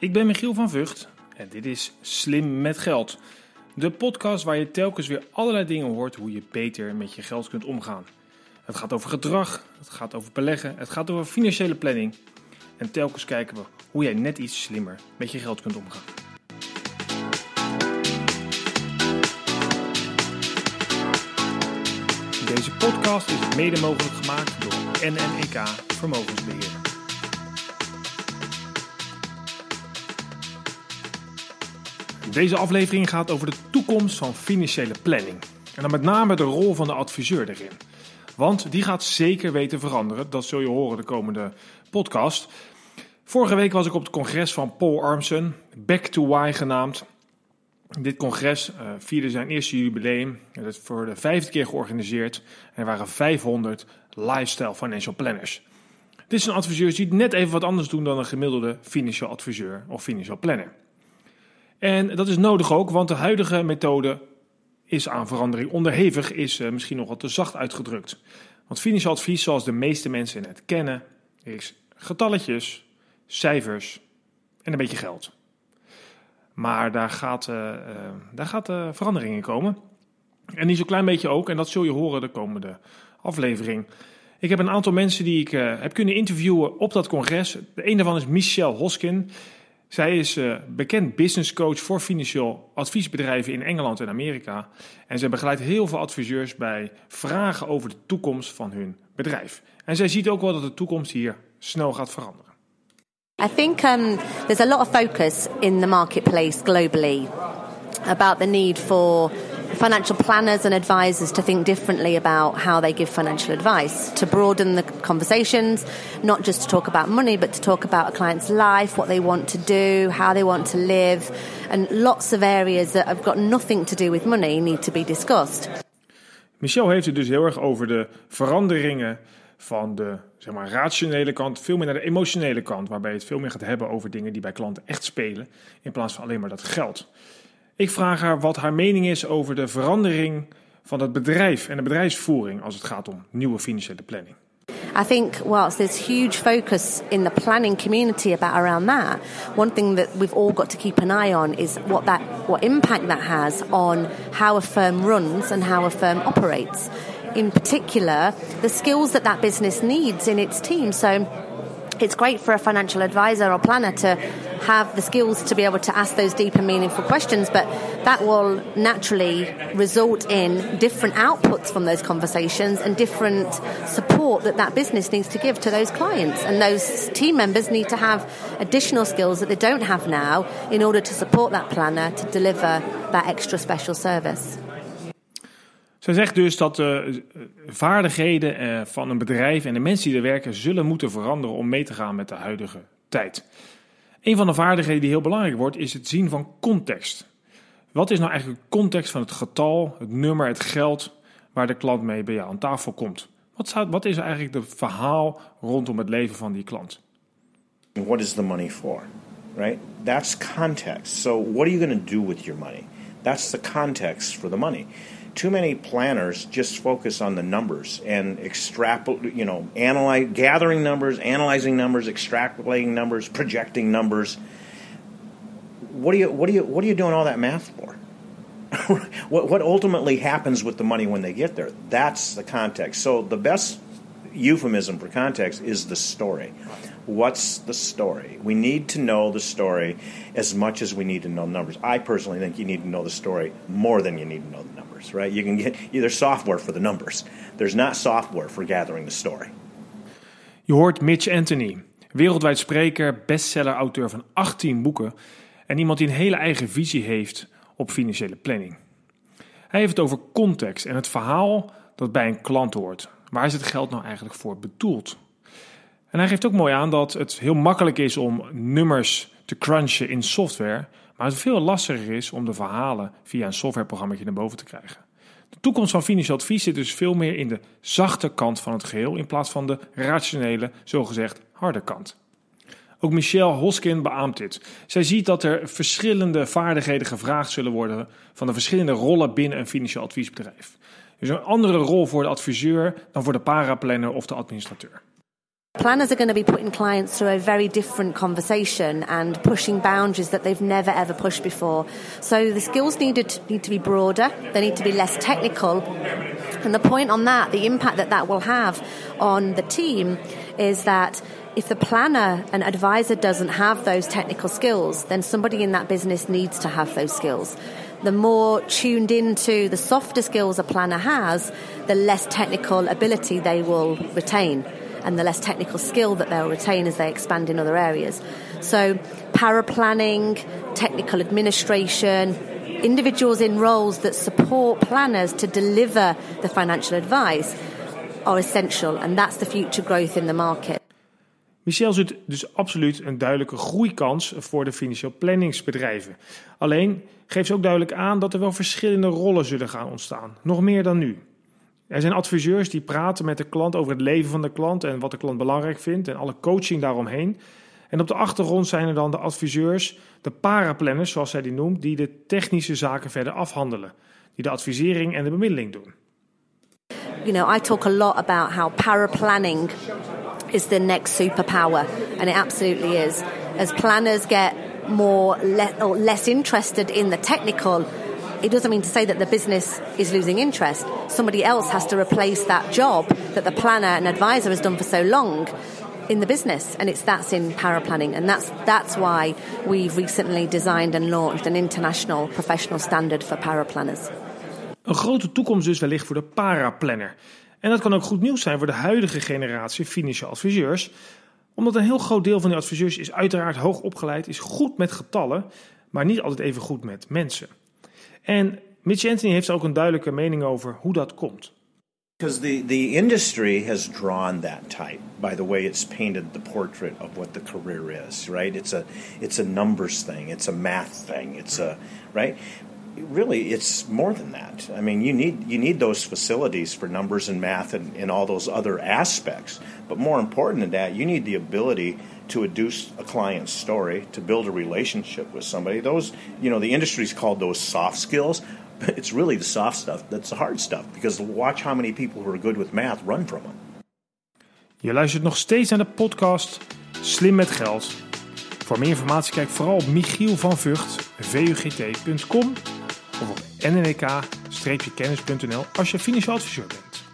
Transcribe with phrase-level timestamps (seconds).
[0.00, 3.18] Ik ben Michiel van Vught en dit is Slim met Geld.
[3.74, 7.48] De podcast waar je telkens weer allerlei dingen hoort hoe je beter met je geld
[7.48, 8.06] kunt omgaan.
[8.64, 12.14] Het gaat over gedrag, het gaat over beleggen, het gaat over financiële planning.
[12.76, 16.02] En telkens kijken we hoe jij net iets slimmer met je geld kunt omgaan.
[22.54, 26.87] Deze podcast is mede mogelijk gemaakt door NNEK Vermogensbeheer.
[32.32, 35.38] Deze aflevering gaat over de toekomst van financiële planning.
[35.74, 37.70] En dan met name de rol van de adviseur erin.
[38.36, 40.30] Want die gaat zeker weten veranderen.
[40.30, 41.52] Dat zul je horen de komende
[41.90, 42.48] podcast.
[43.24, 47.04] Vorige week was ik op het congres van Paul Armson, Back to Why genaamd.
[48.00, 50.38] Dit congres uh, vierde zijn eerste jubileum.
[50.52, 52.42] Het is voor de vijfde keer georganiseerd.
[52.74, 55.62] En er waren 500 lifestyle financial planners.
[56.28, 60.02] Dit zijn adviseurs die net even wat anders doen dan een gemiddelde financieel adviseur of
[60.02, 60.72] financieel planner.
[61.78, 64.18] En dat is nodig ook, want de huidige methode
[64.84, 68.20] is aan verandering onderhevig, is uh, misschien nog wat te zacht uitgedrukt.
[68.66, 71.02] Want financieel advies, zoals de meeste mensen het kennen,
[71.42, 72.84] is getalletjes,
[73.26, 74.00] cijfers
[74.62, 75.32] en een beetje geld.
[76.54, 77.74] Maar daar gaat, uh,
[78.32, 79.76] daar gaat verandering in komen.
[80.54, 82.78] En niet zo'n klein beetje ook, en dat zul je horen de komende
[83.20, 83.86] aflevering.
[84.38, 87.58] Ik heb een aantal mensen die ik heb kunnen interviewen op dat congres.
[87.74, 89.30] De een daarvan is Michelle Hoskin.
[89.88, 94.68] Zij is uh, bekend business coach voor financieel adviesbedrijven in Engeland en Amerika.
[95.06, 99.62] En zij begeleidt heel veel adviseurs bij vragen over de toekomst van hun bedrijf.
[99.84, 102.46] En zij ziet ook wel dat de toekomst hier snel gaat veranderen.
[103.44, 104.16] I think um,
[104.46, 107.28] there's a lot of focus in the marketplace globally
[108.06, 109.30] about the need for
[109.78, 114.74] financial planners and advisors to think differently about how they give financial advice, to broaden
[114.74, 115.86] the conversations,
[116.22, 119.20] not just to talk about money, but to talk about a client's life, what they
[119.20, 121.30] want to do, how they want to live,
[121.70, 125.04] and lots of areas that have got nothing to do with money need to be
[125.04, 125.68] discussed.
[126.58, 129.18] Michel heeft het dus heel erg over de veranderingen
[129.56, 133.26] van de zeg maar, rationele kant, veel meer naar de emotionele kant, waarbij je het
[133.26, 135.48] veel meer gaat hebben over dingen die bij klanten echt spelen,
[135.82, 137.08] in plaats van alleen maar dat geld.
[137.78, 140.46] Ik vraag haar wat haar mening is over de verandering
[140.82, 144.34] van het bedrijf en de bedrijfsvoering als het gaat om nieuwe financiële planning.
[145.00, 149.18] I think whilst there's huge focus in the planning community about around that,
[149.56, 152.62] one thing that we've all got to keep an eye on is what that what
[152.62, 156.90] impact that has on how a firm runs and how a firm operates.
[157.34, 160.92] In particular, the skills that that business needs in its team.
[160.92, 161.26] So
[162.02, 164.16] it's great for a financial advisor or planner to
[164.62, 167.64] have the skills to be able to ask those deep and meaningful questions, but
[168.04, 173.52] that will naturally result in different outputs from those conversations and different
[173.86, 176.42] support that that business needs to give to those clients.
[176.42, 180.82] And those team members need to have additional skills that they don't have now in
[180.82, 182.82] order to support that planner to deliver
[183.12, 184.58] that extra special service.
[186.08, 187.22] Zij zegt dus dat de
[187.66, 191.84] vaardigheden van een bedrijf en de mensen die er werken zullen moeten veranderen om mee
[191.84, 193.44] te gaan met de huidige tijd.
[194.22, 197.28] Een van de vaardigheden die heel belangrijk wordt is het zien van context.
[197.92, 201.16] Wat is nou eigenlijk de context van het getal, het nummer, het geld
[201.52, 203.28] waar de klant mee bij jou aan tafel komt?
[203.56, 207.00] Wat, wat is eigenlijk het verhaal rondom het leven van die klant?
[207.92, 209.02] What is the money for?
[209.56, 209.78] Right?
[210.02, 211.16] That's context.
[211.16, 212.84] So what are you going to do with your money?
[213.22, 214.86] That's the context for the money.
[215.38, 221.20] Too many planners just focus on the numbers and extrapolate, you know, analyze, gathering numbers,
[221.20, 224.36] analyzing numbers, extrapolating numbers, projecting numbers.
[225.92, 227.94] What are you, what are you, what are you doing all that math for?
[229.28, 231.70] what, what ultimately happens with the money when they get there?
[231.88, 233.00] That's the context.
[233.00, 233.78] So the best
[234.34, 236.52] euphemism for context is the story.
[237.06, 238.38] What's the story?
[238.42, 239.96] We need to know the story
[240.34, 241.78] as much as we need to know numbers.
[241.82, 244.62] I personally think you need to know the story more than you need to know
[244.62, 245.32] the numbers, right?
[245.32, 247.24] You can get either software for the numbers.
[247.56, 249.48] There's not software for gathering the story.
[250.64, 255.14] Je hoort Mitch Anthony, wereldwijd spreker, bestseller-auteur van 18 boeken
[255.66, 258.76] en iemand die een hele eigen visie heeft op financiële planning.
[259.68, 263.08] Hij heeft het over context en het verhaal dat bij een klant hoort.
[263.30, 265.18] Waar is het geld nou eigenlijk voor bedoeld?
[266.10, 270.08] En hij geeft ook mooi aan dat het heel makkelijk is om nummers te crunchen
[270.08, 270.86] in software,
[271.16, 275.06] maar het veel lastiger is om de verhalen via een softwareprogramma naar boven te krijgen.
[275.48, 278.84] De toekomst van financieel advies zit dus veel meer in de zachte kant van het
[278.84, 282.16] geheel in plaats van de rationele, zogezegd harde kant.
[283.00, 284.60] Ook Michelle Hoskin beaamt dit.
[284.86, 289.66] Zij ziet dat er verschillende vaardigheden gevraagd zullen worden van de verschillende rollen binnen een
[289.66, 290.76] financieel adviesbedrijf.
[291.18, 295.02] Dus er een andere rol voor de adviseur dan voor de paraplanner of de administrateur.
[295.78, 300.30] Planners are going to be putting clients through a very different conversation and pushing boundaries
[300.30, 301.84] that they've never ever pushed before.
[302.20, 305.82] So the skills needed need to be broader, they need to be less technical.
[306.64, 308.82] And the point on that, the impact that that will have
[309.20, 310.18] on the team
[310.58, 311.22] is that
[311.54, 316.28] if the planner and advisor doesn't have those technical skills, then somebody in that business
[316.28, 317.56] needs to have those skills.
[318.02, 321.50] The more tuned into the softer skills a planner has,
[321.86, 324.64] the less technical ability they will retain
[325.02, 328.20] and the less technical skill that they'll retain as they expand in other areas.
[328.60, 328.98] So,
[329.32, 330.36] para planning,
[330.74, 332.34] technical administration,
[332.82, 337.56] individuals in roles that support planners to deliver the financial advice
[338.26, 340.82] are essential, and that's the future growth in the market.
[341.68, 346.16] Michel ziet dus absoluut een duidelijke groeikans voor de financieel planningsbedrijven.
[346.58, 350.60] Alleen geeft ze ook duidelijk aan dat er wel verschillende rollen zullen gaan ontstaan, nog
[350.60, 351.18] meer dan nu.
[351.86, 354.98] Er zijn adviseurs die praten met de klant over het leven van de klant en
[354.98, 357.36] wat de klant belangrijk vindt en alle coaching daaromheen.
[357.88, 361.82] En op de achtergrond zijn er dan de adviseurs, de paraplanners zoals zij die noemt,
[361.82, 363.92] die de technische zaken verder afhandelen,
[364.34, 365.94] die de advisering en de bemiddeling doen.
[367.24, 369.70] You know, I talk a lot about how paraplanning
[370.52, 373.22] is the next superpower, and it absolutely is.
[373.56, 374.54] As planners get
[374.88, 377.84] more le- or less interested in the technical
[378.40, 380.86] it doesn't mean to say that the business is losing interest.
[381.08, 384.84] Somebody else has to replace that job that the planner and advisor has done for
[384.84, 385.48] so long
[386.08, 389.34] in the business and it's that's in paraplanning and that's that's why
[389.66, 394.08] we've recently designed and launched an international professional standard for paraplanners.
[394.82, 397.16] Een grote toekomst dus wellicht voor de paraplanner.
[397.60, 400.90] En dat kan ook goed nieuws zijn voor de huidige generatie financiële adviseurs,
[401.54, 404.92] omdat een heel groot deel van die adviseurs is uiteraard hoog opgeleid, is goed met
[404.92, 405.44] getallen,
[405.90, 407.48] maar niet altijd even goed met mensen.
[408.22, 411.52] En Mitch Anthony heeft ook een duidelijke mening over hoe dat komt.
[412.16, 416.92] Because the, the industry has drawn that type by the way it's painted the portrait
[417.00, 418.56] of what the career is, right?
[418.56, 418.82] It's a
[419.20, 421.76] it's a numbers thing, it's a math thing, it's a
[422.12, 422.36] right.
[422.96, 424.68] Really, it's more than that.
[424.74, 428.26] I mean, you need you need those facilities for numbers and math and, and all
[428.26, 429.60] those other aspects.
[429.88, 431.98] But more important than that, you need the ability
[432.28, 435.80] to adduce a client's story, to build a relationship with somebody.
[435.80, 436.12] Those,
[436.42, 438.42] you know, the industry's called those soft skills.
[438.78, 442.22] But it's really the soft stuff that's the hard stuff because watch how many people
[442.22, 443.54] who are good with math run from it.
[444.80, 446.58] Je luistert nog steeds naar de podcast
[447.00, 447.94] Slim met Geld.
[448.64, 452.52] Voor meer informatie kijk vooral op Michiel van Vught, vugt.com
[453.20, 453.40] of op
[453.72, 457.04] nnk-kennis.nl als je financieel adviseur bent.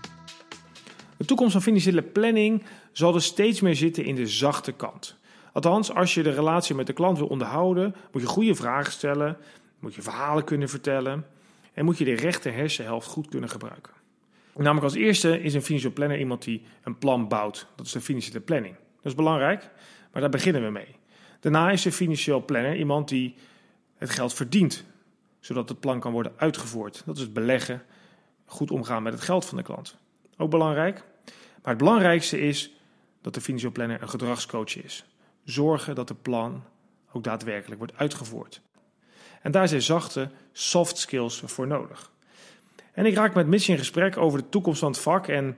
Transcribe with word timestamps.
De 1.17 1.25
toekomst 1.25 1.53
van 1.53 1.63
financiële 1.63 2.03
planning 2.03 2.63
zal 2.93 3.15
er 3.15 3.23
steeds 3.23 3.61
meer 3.61 3.77
zitten 3.77 4.05
in 4.05 4.15
de 4.15 4.27
zachte 4.27 4.73
kant. 4.73 5.17
Althans, 5.53 5.95
als 5.95 6.15
je 6.15 6.23
de 6.23 6.31
relatie 6.31 6.75
met 6.75 6.87
de 6.87 6.93
klant 6.93 7.19
wil 7.19 7.27
onderhouden, 7.27 7.95
moet 8.13 8.23
je 8.23 8.29
goede 8.29 8.55
vragen 8.55 8.93
stellen, 8.93 9.37
moet 9.79 9.95
je 9.95 10.03
verhalen 10.03 10.45
kunnen 10.45 10.69
vertellen 10.69 11.27
en 11.73 11.85
moet 11.85 11.99
je 11.99 12.05
de 12.05 12.15
rechter 12.15 12.55
hersenhelft 12.55 13.07
goed 13.07 13.29
kunnen 13.29 13.51
gebruiken. 13.51 13.93
Namelijk 14.55 14.85
als 14.85 14.95
eerste 14.95 15.41
is 15.41 15.55
een 15.55 15.63
financieel 15.63 15.93
planner 15.93 16.19
iemand 16.19 16.43
die 16.43 16.63
een 16.83 16.99
plan 16.99 17.29
bouwt. 17.29 17.67
Dat 17.77 17.87
is 17.87 17.93
de 17.93 18.01
financiële 18.01 18.41
planning. 18.41 18.75
Dat 18.75 19.13
is 19.13 19.15
belangrijk, 19.15 19.71
maar 20.13 20.21
daar 20.21 20.31
beginnen 20.31 20.63
we 20.63 20.71
mee. 20.71 20.97
Daarna 21.41 21.71
is 21.71 21.85
een 21.85 21.93
financieel 21.93 22.45
planner 22.45 22.77
iemand 22.77 23.09
die 23.09 23.35
het 23.97 24.11
geld 24.11 24.35
verdient, 24.35 24.85
zodat 25.45 25.69
het 25.69 25.81
plan 25.81 26.01
kan 26.01 26.13
worden 26.13 26.33
uitgevoerd. 26.37 27.03
Dat 27.07 27.17
is 27.17 27.23
het 27.23 27.33
beleggen, 27.33 27.83
goed 28.45 28.71
omgaan 28.71 29.03
met 29.03 29.13
het 29.13 29.23
geld 29.23 29.45
van 29.45 29.57
de 29.57 29.63
klant. 29.63 29.97
Ook 30.37 30.51
belangrijk. 30.51 31.05
Maar 31.63 31.73
het 31.73 31.79
belangrijkste 31.79 32.41
is 32.41 32.73
dat 33.21 33.35
de 33.35 33.41
financieel 33.41 33.73
planner 33.73 34.03
een 34.03 34.09
gedragscoach 34.09 34.83
is. 34.83 35.05
Zorgen 35.45 35.95
dat 35.95 36.09
de 36.09 36.15
plan 36.15 36.63
ook 37.13 37.25
daadwerkelijk 37.25 37.79
wordt 37.79 37.97
uitgevoerd. 37.97 38.61
En 39.43 39.53
daar 39.53 39.69
zijn 39.69 39.83
zachte 39.83 40.31
soft 40.53 40.99
skills 40.99 41.43
voor 41.45 41.67
nodig. 41.67 42.11
En 42.93 43.07
ik 43.07 43.15
raak 43.15 43.35
met 43.35 43.47
Mitch 43.47 43.69
in 43.69 43.79
gesprek 43.79 44.17
over 44.17 44.39
de 44.39 44.49
toekomst 44.49 44.79
van 44.79 44.91
het 44.91 45.01
vak. 45.01 45.29
En 45.29 45.57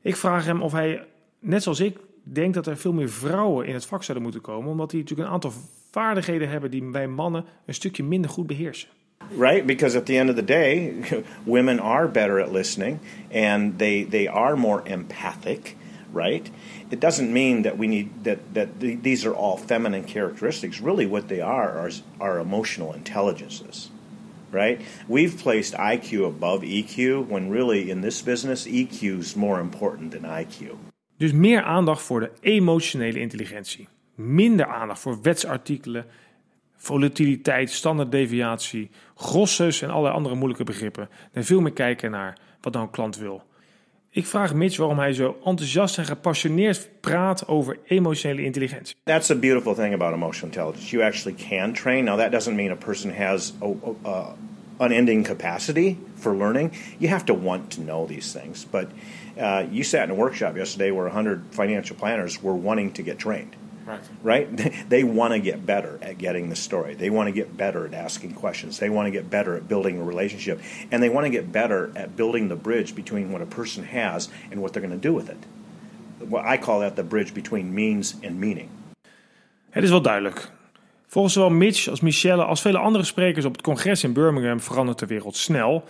ik 0.00 0.16
vraag 0.16 0.44
hem 0.44 0.62
of 0.62 0.72
hij, 0.72 1.06
net 1.38 1.62
zoals 1.62 1.80
ik, 1.80 1.98
denkt 2.22 2.54
dat 2.54 2.66
er 2.66 2.76
veel 2.76 2.92
meer 2.92 3.10
vrouwen 3.10 3.66
in 3.66 3.74
het 3.74 3.86
vak 3.86 4.02
zouden 4.02 4.22
moeten 4.22 4.42
komen. 4.42 4.70
Omdat 4.70 4.90
die 4.90 5.00
natuurlijk 5.00 5.28
een 5.28 5.34
aantal 5.34 5.52
vaardigheden 5.90 6.48
hebben 6.48 6.70
die 6.70 6.82
wij 6.84 7.08
mannen 7.08 7.44
een 7.66 7.74
stukje 7.74 8.04
minder 8.04 8.30
goed 8.30 8.46
beheersen. 8.46 8.88
Right, 9.32 9.64
because 9.64 9.94
at 9.94 10.06
the 10.06 10.18
end 10.18 10.28
of 10.28 10.36
the 10.36 10.42
day, 10.42 11.24
women 11.46 11.78
are 11.78 12.08
better 12.08 12.40
at 12.40 12.52
listening 12.52 13.00
and 13.30 13.78
they, 13.78 14.02
they 14.02 14.26
are 14.26 14.56
more 14.56 14.82
empathic, 14.88 15.76
right? 16.12 16.50
It 16.90 16.98
doesn't 16.98 17.32
mean 17.32 17.62
that 17.62 17.78
we 17.78 17.86
need 17.86 18.24
that, 18.24 18.54
that 18.54 18.80
these 18.80 19.24
are 19.24 19.34
all 19.34 19.56
feminine 19.56 20.04
characteristics. 20.04 20.80
Really, 20.80 21.06
what 21.06 21.28
they 21.28 21.40
are 21.40 21.78
are, 21.78 21.90
are 22.18 22.40
emotional 22.40 22.92
intelligences, 22.92 23.90
right? 24.50 24.80
We've 25.06 25.38
placed 25.38 25.74
IQ 25.74 26.26
above 26.26 26.62
EQ 26.62 27.28
when 27.28 27.50
really 27.50 27.90
in 27.90 28.00
this 28.00 28.22
business, 28.22 28.66
EQ 28.66 29.20
is 29.20 29.36
more 29.36 29.60
important 29.60 30.10
than 30.10 30.22
IQ. 30.22 30.76
Dus 31.16 31.32
meer 31.32 31.62
aandacht 31.62 32.02
voor 32.02 32.20
de 32.20 32.30
emotionele 32.40 33.20
intelligentie. 33.20 33.88
Minder 34.14 34.66
aandacht 34.66 35.00
voor 35.00 35.22
wetsartikelen, 35.22 36.06
volatiliteit, 36.80 37.70
standaarddeviatie, 37.70 38.90
grosses 39.14 39.82
en 39.82 39.90
allerlei 39.90 40.14
andere 40.14 40.34
moeilijke 40.34 40.64
begrippen. 40.64 41.08
En 41.32 41.44
veel 41.44 41.60
meer 41.60 41.72
kijken 41.72 42.10
naar 42.10 42.38
wat 42.60 42.72
nou 42.72 42.84
een 42.84 42.90
klant 42.90 43.16
wil. 43.16 43.42
Ik 44.12 44.26
vraag 44.26 44.54
Mitch 44.54 44.76
waarom 44.76 44.98
hij 44.98 45.12
zo 45.12 45.36
enthousiast 45.44 45.98
en 45.98 46.04
gepassioneerd 46.04 46.88
praat 47.00 47.48
over 47.48 47.78
emotionele 47.84 48.42
intelligentie. 48.42 48.96
That's 49.04 49.26
the 49.26 49.36
beautiful 49.36 49.74
thing 49.74 49.94
about 49.94 50.14
emotional 50.14 50.54
intelligence. 50.54 50.90
You 50.96 51.04
actually 51.04 51.38
can 51.48 51.72
train. 51.72 52.04
Now 52.04 52.18
that 52.18 52.30
doesn't 52.30 52.56
mean 52.56 52.70
a 52.70 52.74
person 52.74 53.14
has 53.14 53.52
a, 53.62 53.74
a, 54.08 54.34
unending 54.80 55.26
capacity 55.26 55.96
for 56.14 56.36
learning. 56.36 56.72
You 56.98 57.10
have 57.10 57.24
to 57.24 57.34
want 57.34 57.70
to 57.70 57.80
know 57.80 58.06
these 58.06 58.40
things. 58.40 58.64
But 58.64 58.88
uh, 59.38 59.66
you 59.70 59.84
sat 59.84 60.04
in 60.04 60.10
a 60.10 60.14
workshop 60.14 60.56
yesterday 60.56 60.90
where 60.90 61.04
100 61.04 61.42
financial 61.50 61.96
planners 61.96 62.42
were 62.42 62.54
wanting 62.54 62.92
to 62.92 63.02
get 63.02 63.18
trained. 63.18 63.56
Right. 63.90 64.00
Right? 64.22 64.72
They 64.88 65.04
want 65.04 65.32
to 65.32 65.40
get 65.40 65.66
better 65.66 65.98
at 66.02 66.18
getting 66.18 66.48
the 66.48 66.56
story. 66.56 66.94
They 66.94 67.10
want 67.10 67.26
to 67.28 67.32
get 67.32 67.56
better 67.56 67.86
at 67.86 67.94
asking 67.94 68.34
questions. 68.34 68.78
They 68.78 68.90
want 68.90 69.06
to 69.06 69.10
get 69.10 69.28
better 69.30 69.56
at 69.56 69.68
building 69.68 70.00
a 70.00 70.04
relationship. 70.04 70.60
And 70.90 71.02
they 71.02 71.10
want 71.10 71.26
to 71.26 71.30
get 71.30 71.52
better 71.52 71.90
at 71.94 72.16
building 72.16 72.48
the 72.48 72.56
bridge 72.56 72.94
between 72.94 73.30
what 73.32 73.42
a 73.42 73.46
person 73.46 73.84
has 73.84 74.28
and 74.50 74.60
what 74.60 74.72
they're 74.72 74.86
going 74.86 75.00
to 75.00 75.08
do 75.08 75.14
with 75.14 75.28
it. 75.28 75.38
Well, 76.28 76.44
I 76.54 76.58
call 76.58 76.80
that 76.80 76.94
the 76.96 77.02
bridge 77.02 77.32
between 77.32 77.74
means 77.74 78.16
and 78.22 78.38
meaning. 78.38 78.68
Het 79.70 79.84
is 79.84 79.90
wel 79.90 80.02
duidelijk. 80.02 80.50
Volgens 81.06 81.34
zowel 81.34 81.50
Mitch 81.50 81.88
als 81.88 82.00
Michelle 82.00 82.44
als 82.44 82.60
vele 82.60 82.78
andere 82.78 83.04
sprekers 83.04 83.44
op 83.44 83.52
het 83.52 83.62
congres 83.62 84.04
in 84.04 84.12
Birmingham 84.12 84.60
verandert 84.60 84.98
de 84.98 85.06
wereld 85.06 85.36
snel 85.36 85.84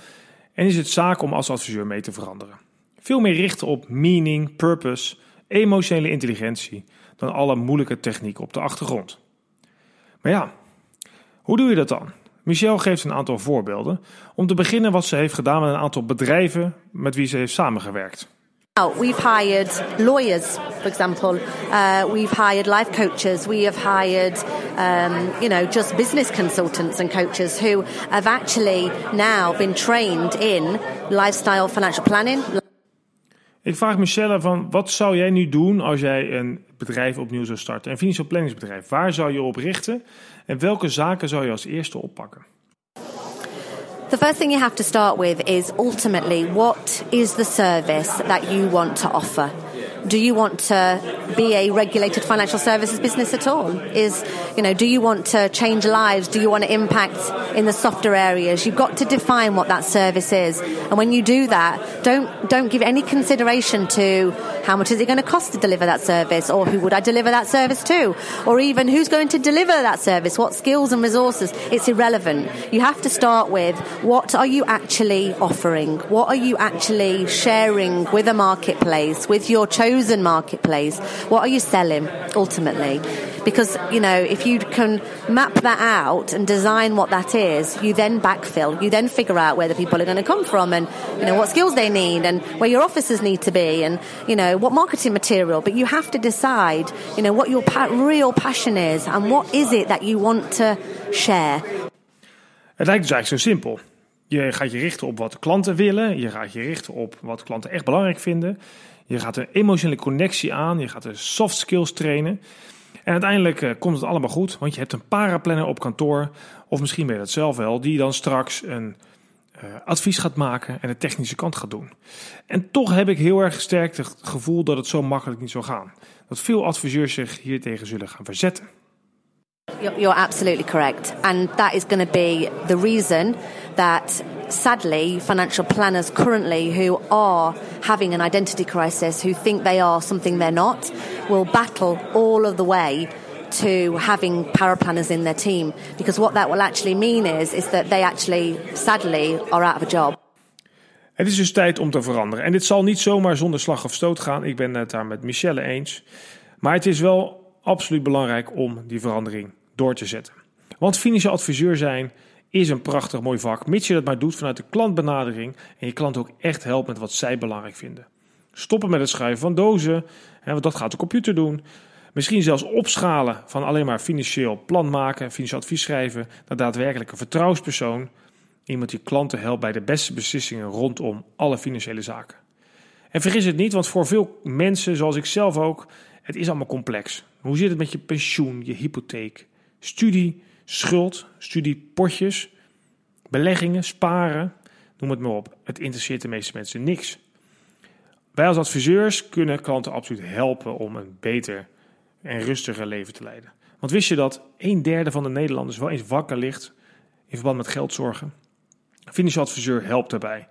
en 0.55 0.67
is 0.67 0.77
het 0.77 0.89
zaak 0.89 1.23
om 1.23 1.33
als 1.33 1.51
adviseur 1.51 1.87
mee 1.87 2.01
te 2.01 2.13
veranderen. 2.13 2.59
Veel 2.99 3.21
meer 3.21 3.35
richten 3.35 3.67
op 3.67 3.89
meaning, 3.89 4.57
purpose 4.57 5.17
emotionele 5.49 6.11
intelligentie 6.11 6.85
dan 7.21 7.33
alle 7.33 7.57
moeilijke 7.57 8.01
techniek 8.01 8.41
op 8.41 8.53
de 8.53 8.61
achtergrond. 8.61 9.19
Maar 10.21 10.33
ja, 10.33 10.53
hoe 11.43 11.57
doe 11.57 11.69
je 11.69 11.75
dat 11.75 11.89
dan? 11.89 12.13
Michelle 12.43 12.79
geeft 12.79 13.05
een 13.05 13.13
aantal 13.13 13.39
voorbeelden. 13.39 14.01
Om 14.35 14.47
te 14.47 14.55
beginnen 14.55 14.93
wat 14.93 15.05
ze 15.05 15.17
heeft 15.17 15.35
gedaan 15.35 15.61
met 15.61 15.71
een 15.71 15.81
aantal 15.81 16.05
bedrijven 16.05 16.75
met 16.91 17.15
wie 17.15 17.27
ze 17.27 17.37
heeft 17.37 17.53
samengewerkt. 17.53 18.29
Now, 18.77 18.99
we've 18.99 19.21
hired 19.21 19.83
lawyers, 19.99 20.59
for 20.81 20.87
example. 20.87 21.41
Uh, 21.71 22.05
we've 22.13 22.31
hired 22.31 22.67
life 22.67 22.91
coaches. 22.93 23.47
We 23.47 23.65
have 23.65 23.77
hired, 23.77 24.45
um, 24.79 25.13
you 25.41 25.49
know, 25.49 25.67
just 25.71 25.97
business 25.97 26.31
consultants 26.31 27.01
and 27.01 27.11
coaches 27.11 27.59
who 27.59 27.85
have 28.11 28.27
actually 28.27 28.91
now 29.13 29.57
been 29.59 29.75
trained 29.75 30.35
in 30.35 30.79
lifestyle 31.11 31.69
financial 31.69 32.05
planning. 32.05 32.43
Ik 33.71 33.77
vraag 33.77 33.99
Michelle 33.99 34.41
van, 34.41 34.67
wat 34.71 34.91
zou 34.91 35.17
jij 35.17 35.31
nu 35.31 35.49
doen 35.49 35.81
als 35.81 36.01
jij 36.01 36.33
een 36.33 36.65
bedrijf 36.79 37.19
opnieuw 37.19 37.45
zou 37.45 37.59
starten? 37.59 37.91
Een 37.91 37.99
financieel 37.99 38.27
planningsbedrijf. 38.27 38.89
Waar 38.89 39.13
zou 39.13 39.33
je 39.33 39.43
op 39.43 39.57
richten? 39.57 40.03
En 40.47 40.59
welke 40.59 40.89
zaken 40.89 41.29
zou 41.29 41.45
je 41.45 41.51
als 41.51 41.65
eerste 41.65 41.99
oppakken? 41.99 42.47
The 44.09 44.19
first 44.19 44.37
thing 44.37 44.51
you 44.51 44.63
have 44.63 44.75
to 44.75 44.83
start 44.83 45.17
with 45.17 45.49
is 45.49 45.71
ultimately 45.79 46.53
what 46.53 47.05
is 47.11 47.33
the 47.33 47.45
service 47.45 48.23
that 48.27 48.43
you 48.51 48.71
want 48.71 49.01
to 49.01 49.11
offer? 49.11 49.51
Do 50.07 50.19
you 50.19 50.35
want 50.35 50.61
to 50.61 51.35
be 51.37 51.55
a 51.55 51.71
regulated 51.71 52.25
financial 52.25 52.59
services 52.59 52.99
business 52.99 53.35
at 53.35 53.47
all? 53.47 53.69
Is, 53.79 54.25
you 54.57 54.63
know, 54.63 54.73
do 54.73 54.87
you 54.87 55.01
want 55.01 55.27
to 55.27 55.49
change 55.51 55.85
lives? 55.85 56.27
Do 56.27 56.41
you 56.41 56.49
want 56.49 56.65
to 56.65 56.73
impact 56.73 57.19
in 57.55 57.67
the 57.67 57.73
softer 57.73 58.15
areas? 58.15 58.65
You've 58.65 58.77
got 58.77 58.97
to 58.99 59.05
define 59.05 59.57
what 59.57 59.69
that 59.69 59.85
service 59.85 60.33
is. 60.33 60.61
And 60.61 60.97
when 60.97 61.13
you 61.13 61.23
do 61.23 61.47
that, 61.49 62.03
don't, 62.03 62.49
don't 62.49 62.69
give 62.69 62.83
any 62.83 63.03
consideration 63.03 63.89
to 63.89 64.31
how 64.65 64.77
much 64.77 64.91
is 64.91 65.01
it 65.01 65.07
going 65.07 65.19
to 65.19 65.23
cost 65.23 65.53
to 65.53 65.59
deliver 65.59 65.85
that 65.87 66.01
service 66.01 66.49
or 66.49 66.67
who 66.67 66.81
would 66.81 66.93
I 66.93 67.01
deliver 67.01 67.31
that 67.31 67.47
service 67.47 67.83
to? 67.85 68.17
Or 68.47 68.59
even 68.59 68.89
who's 68.89 69.09
going 69.09 69.29
to 69.29 69.39
deliver 69.39 69.73
that 69.73 70.01
service? 70.01 70.39
What 70.39 70.55
skills 70.55 70.93
and 70.93 71.03
resources? 71.03 71.53
It's 71.71 71.89
irrelevant. 71.89 72.51
You 72.73 72.81
have 72.81 73.01
to 73.03 73.11
start 73.11 73.51
with 73.51 73.79
what 74.03 74.35
are 74.35 74.47
you 74.47 74.65
actually 74.65 75.35
offering? 75.35 75.99
What 76.09 76.29
are 76.29 76.37
you 76.37 76.57
actually 76.57 77.27
sharing 77.27 78.11
with 78.13 78.29
a 78.29 78.35
marketplace, 78.35 79.29
with 79.29 79.51
your 79.51 79.67
chosen 79.67 79.90
marketplace? 80.23 80.99
What 81.29 81.41
are 81.41 81.49
you 81.49 81.61
selling 81.61 82.09
ultimately? 82.35 83.01
Because, 83.45 83.79
you 83.91 84.01
know, 84.01 84.15
if 84.15 84.47
you 84.47 84.59
can 84.59 85.01
map 85.29 85.55
that 85.63 85.79
out 85.81 86.35
and 86.35 86.47
design 86.47 86.95
what 86.97 87.11
that 87.11 87.35
is, 87.35 87.83
you 87.83 87.95
then 87.95 88.21
backfill. 88.21 88.81
You 88.83 88.91
then 88.91 89.09
figure 89.09 89.39
out 89.39 89.57
where 89.57 89.69
the 89.69 89.75
people 89.75 90.01
are 90.01 90.05
going 90.05 90.17
to 90.17 90.23
come 90.23 90.45
from 90.45 90.73
and, 90.73 90.87
you 91.19 91.25
know, 91.25 91.35
what 91.35 91.49
skills 91.49 91.75
they 91.75 91.89
need 91.89 92.27
and 92.27 92.43
where 92.61 92.69
your 92.69 92.83
offices 92.83 93.23
need 93.23 93.41
to 93.43 93.51
be 93.51 93.83
and, 93.83 93.99
you 94.27 94.37
know, 94.37 94.59
what 94.59 94.73
marketing 94.73 95.13
material. 95.13 95.63
But 95.63 95.75
you 95.75 95.87
have 95.87 96.11
to 96.11 96.19
decide, 96.19 96.93
you 97.17 97.23
know, 97.23 97.33
what 97.33 97.49
your 97.49 97.63
pa- 97.63 97.89
real 97.91 98.33
passion 98.33 98.77
is 98.77 99.07
and 99.07 99.31
what 99.31 99.55
is 99.55 99.73
it 99.73 99.89
that 99.89 100.03
you 100.03 100.19
want 100.19 100.53
to 100.53 100.77
share. 101.13 101.63
Het 102.75 102.87
lijkt 102.87 103.03
dus 103.03 103.11
eigenlijk 103.11 103.43
zo 103.43 103.51
simpel. 103.51 103.79
Je 104.27 104.53
gaat 104.53 104.73
je 104.73 104.79
richten 104.79 105.07
op 105.07 105.19
wat 105.19 105.39
klanten 105.39 105.75
willen. 105.75 106.19
Je 106.19 106.31
gaat 106.31 106.53
je 106.53 106.61
richten 106.61 106.95
op 106.95 107.17
wat 107.21 107.43
klanten 107.43 107.71
echt 107.71 107.85
belangrijk 107.85 108.19
vinden. 108.19 108.59
Je 109.11 109.19
gaat 109.19 109.37
een 109.37 109.49
emotionele 109.53 110.01
connectie 110.01 110.55
aan. 110.55 110.79
Je 110.79 110.89
gaat 110.89 111.03
de 111.03 111.15
soft 111.15 111.57
skills 111.57 111.93
trainen. 111.93 112.41
En 113.05 113.13
uiteindelijk 113.13 113.61
uh, 113.61 113.71
komt 113.79 113.97
het 113.97 114.05
allemaal 114.05 114.29
goed, 114.29 114.59
want 114.59 114.73
je 114.75 114.81
hebt 114.81 114.93
een 114.93 115.09
paraplanner 115.09 115.67
op 115.67 115.81
kantoor. 115.81 116.31
Of 116.69 116.81
misschien 116.81 117.07
ben 117.07 117.15
je 117.15 117.21
dat 117.21 117.31
zelf 117.31 117.57
wel, 117.57 117.81
die 117.81 117.99
dan 117.99 118.13
straks 118.13 118.63
een 118.63 118.97
uh, 119.65 119.71
advies 119.85 120.19
gaat 120.19 120.35
maken 120.35 120.79
en 120.83 120.89
de 120.89 120.97
technische 120.97 121.35
kant 121.35 121.57
gaat 121.57 121.71
doen. 121.71 121.93
En 122.47 122.71
toch 122.71 122.95
heb 122.95 123.09
ik 123.09 123.19
heel 123.19 123.41
erg 123.41 123.61
sterk 123.61 123.97
het 123.97 124.17
gevoel 124.23 124.65
dat 124.65 124.77
het 124.77 124.87
zo 124.87 125.03
makkelijk 125.03 125.41
niet 125.41 125.51
zou 125.51 125.65
gaan. 125.65 125.93
Dat 126.29 126.39
veel 126.39 126.65
adviseurs 126.65 127.15
zich 127.15 127.41
hiertegen 127.41 127.87
zullen 127.87 128.09
gaan 128.09 128.25
verzetten. 128.25 128.69
You're 129.81 130.15
absolutely 130.15 130.65
correct. 130.65 131.15
And 131.21 131.57
that 131.57 131.73
is 131.73 131.85
going 131.89 132.03
to 132.03 132.13
be 132.13 132.51
the 132.67 132.81
reason 132.81 133.35
that 133.75 134.23
sadly, 134.51 135.21
financial 135.21 135.65
planners 135.65 136.11
currently 136.11 136.71
who 136.71 137.01
are 137.11 137.55
having 137.83 138.15
an 138.15 138.21
identity 138.21 138.65
crisis, 138.65 139.23
who 139.23 139.35
think 139.35 139.65
they 139.65 139.81
are 139.81 140.03
something 140.03 140.39
they're 140.39 140.51
not, 140.51 140.93
will 141.29 141.45
battle 141.45 141.99
all 142.15 142.47
of 142.47 142.57
the 142.57 142.65
way 142.65 143.09
to 143.51 143.97
having 143.99 144.45
paraplanners 144.53 145.11
in 145.11 145.25
their 145.25 145.35
team. 145.35 145.73
Because 145.97 146.21
what 146.21 146.35
that 146.35 146.51
will 146.51 146.61
actually 146.61 146.95
mean 146.95 147.27
is, 147.27 147.53
is 147.53 147.69
that 147.69 147.89
they 147.89 148.03
actually, 148.03 148.59
sadly, 148.75 149.39
are 149.51 149.65
out 149.65 149.77
of 149.77 149.83
a 149.83 149.91
job. 149.91 150.19
Het 151.13 151.29
is 151.29 151.37
dus 151.37 151.53
tijd 151.53 151.79
om 151.79 151.91
te 151.91 152.03
veranderen. 152.03 152.45
En 152.45 152.53
dit 152.53 152.65
zal 152.65 152.83
niet 152.83 152.99
zomaar 152.99 153.37
zonder 153.37 153.61
slag 153.61 153.85
of 153.85 153.95
stoot 153.95 154.21
gaan. 154.21 154.45
Ik 154.45 154.57
ben 154.57 154.75
het 154.75 154.91
daar 154.91 155.07
met 155.07 155.23
Michelle 155.23 155.63
eens. 155.63 156.05
Maar 156.59 156.75
het 156.75 156.87
is 156.87 157.01
wel 157.01 157.53
absoluut 157.63 158.03
belangrijk 158.03 158.57
om 158.57 158.83
die 158.87 159.01
verandering 159.01 159.51
door 159.75 159.95
te 159.95 160.07
zetten. 160.07 160.35
Want 160.79 160.99
financieel 160.99 161.33
adviseur 161.33 161.77
zijn 161.77 162.13
is 162.51 162.69
een 162.69 162.83
prachtig 162.83 163.21
mooi 163.21 163.39
vak, 163.39 163.67
mits 163.67 163.87
je 163.87 163.95
dat 163.95 164.05
maar 164.05 164.19
doet 164.19 164.35
vanuit 164.35 164.57
de 164.57 164.65
klantbenadering 164.71 165.57
en 165.79 165.87
je 165.87 165.93
klant 165.93 166.17
ook 166.17 166.31
echt 166.39 166.65
helpt 166.65 166.89
met 166.89 166.99
wat 166.99 167.13
zij 167.13 167.39
belangrijk 167.39 167.77
vinden. 167.77 168.07
Stoppen 168.53 168.91
met 168.91 169.01
het 169.01 169.09
schrijven 169.09 169.39
van 169.39 169.55
dozen, 169.55 170.05
want 170.45 170.63
dat 170.63 170.75
gaat 170.75 170.91
de 170.91 170.97
computer 170.97 171.35
doen. 171.35 171.63
Misschien 172.13 172.43
zelfs 172.43 172.63
opschalen 172.63 173.43
van 173.47 173.65
alleen 173.65 173.87
maar 173.87 173.99
financieel 173.99 174.63
plan 174.67 174.91
maken, 174.91 175.31
financieel 175.31 175.61
advies 175.61 175.83
schrijven, 175.83 176.29
naar 176.49 176.57
daadwerkelijk 176.57 177.11
een 177.11 177.17
vertrouwenspersoon. 177.17 178.09
Iemand 178.65 178.91
die 178.91 179.01
klanten 179.03 179.41
helpt 179.41 179.61
bij 179.61 179.73
de 179.73 179.81
beste 179.81 180.13
beslissingen 180.13 180.67
rondom 180.67 181.25
alle 181.37 181.59
financiële 181.59 182.03
zaken. 182.03 182.37
En 183.11 183.21
vergis 183.21 183.45
het 183.45 183.57
niet, 183.57 183.73
want 183.73 183.87
voor 183.87 184.07
veel 184.07 184.41
mensen, 184.45 184.97
zoals 184.97 185.17
ik 185.17 185.25
zelf 185.25 185.57
ook, 185.57 185.87
het 186.23 186.37
is 186.37 186.49
allemaal 186.49 186.67
complex. 186.67 187.25
Hoe 187.41 187.57
zit 187.57 187.69
het 187.69 187.79
met 187.79 187.93
je 187.93 187.99
pensioen, 187.99 188.63
je 188.65 188.73
hypotheek, 188.73 189.47
studie, 189.79 190.43
schuld, 190.71 191.27
studiepotjes, 191.39 192.51
beleggingen, 193.29 193.85
sparen, 193.85 194.55
noem 194.99 195.11
het 195.11 195.19
maar 195.19 195.31
op. 195.31 195.57
Het 195.65 195.79
interesseert 195.79 196.23
de 196.23 196.29
meeste 196.29 196.53
mensen 196.55 196.83
niks. 196.83 197.19
Wij 198.35 198.47
als 198.47 198.57
adviseurs 198.57 199.29
kunnen 199.29 199.61
klanten 199.61 199.93
absoluut 199.93 200.23
helpen 200.25 200.77
om 200.77 200.97
een 200.97 201.17
beter 201.21 201.69
en 202.23 202.41
rustiger 202.41 202.87
leven 202.87 203.13
te 203.13 203.23
leiden. 203.23 203.53
Want 203.79 203.93
wist 203.93 204.09
je 204.09 204.15
dat 204.15 204.43
een 204.59 204.83
derde 204.83 205.11
van 205.11 205.23
de 205.23 205.29
Nederlanders 205.29 205.79
wel 205.79 205.91
eens 205.91 206.07
wakker 206.07 206.37
ligt 206.37 206.73
in 207.27 207.37
verband 207.37 207.57
met 207.57 207.69
geldzorgen? 207.69 208.33
Een 209.05 209.13
financieel 209.13 209.45
adviseur 209.45 209.85
helpt 209.85 210.11
daarbij. 210.11 210.49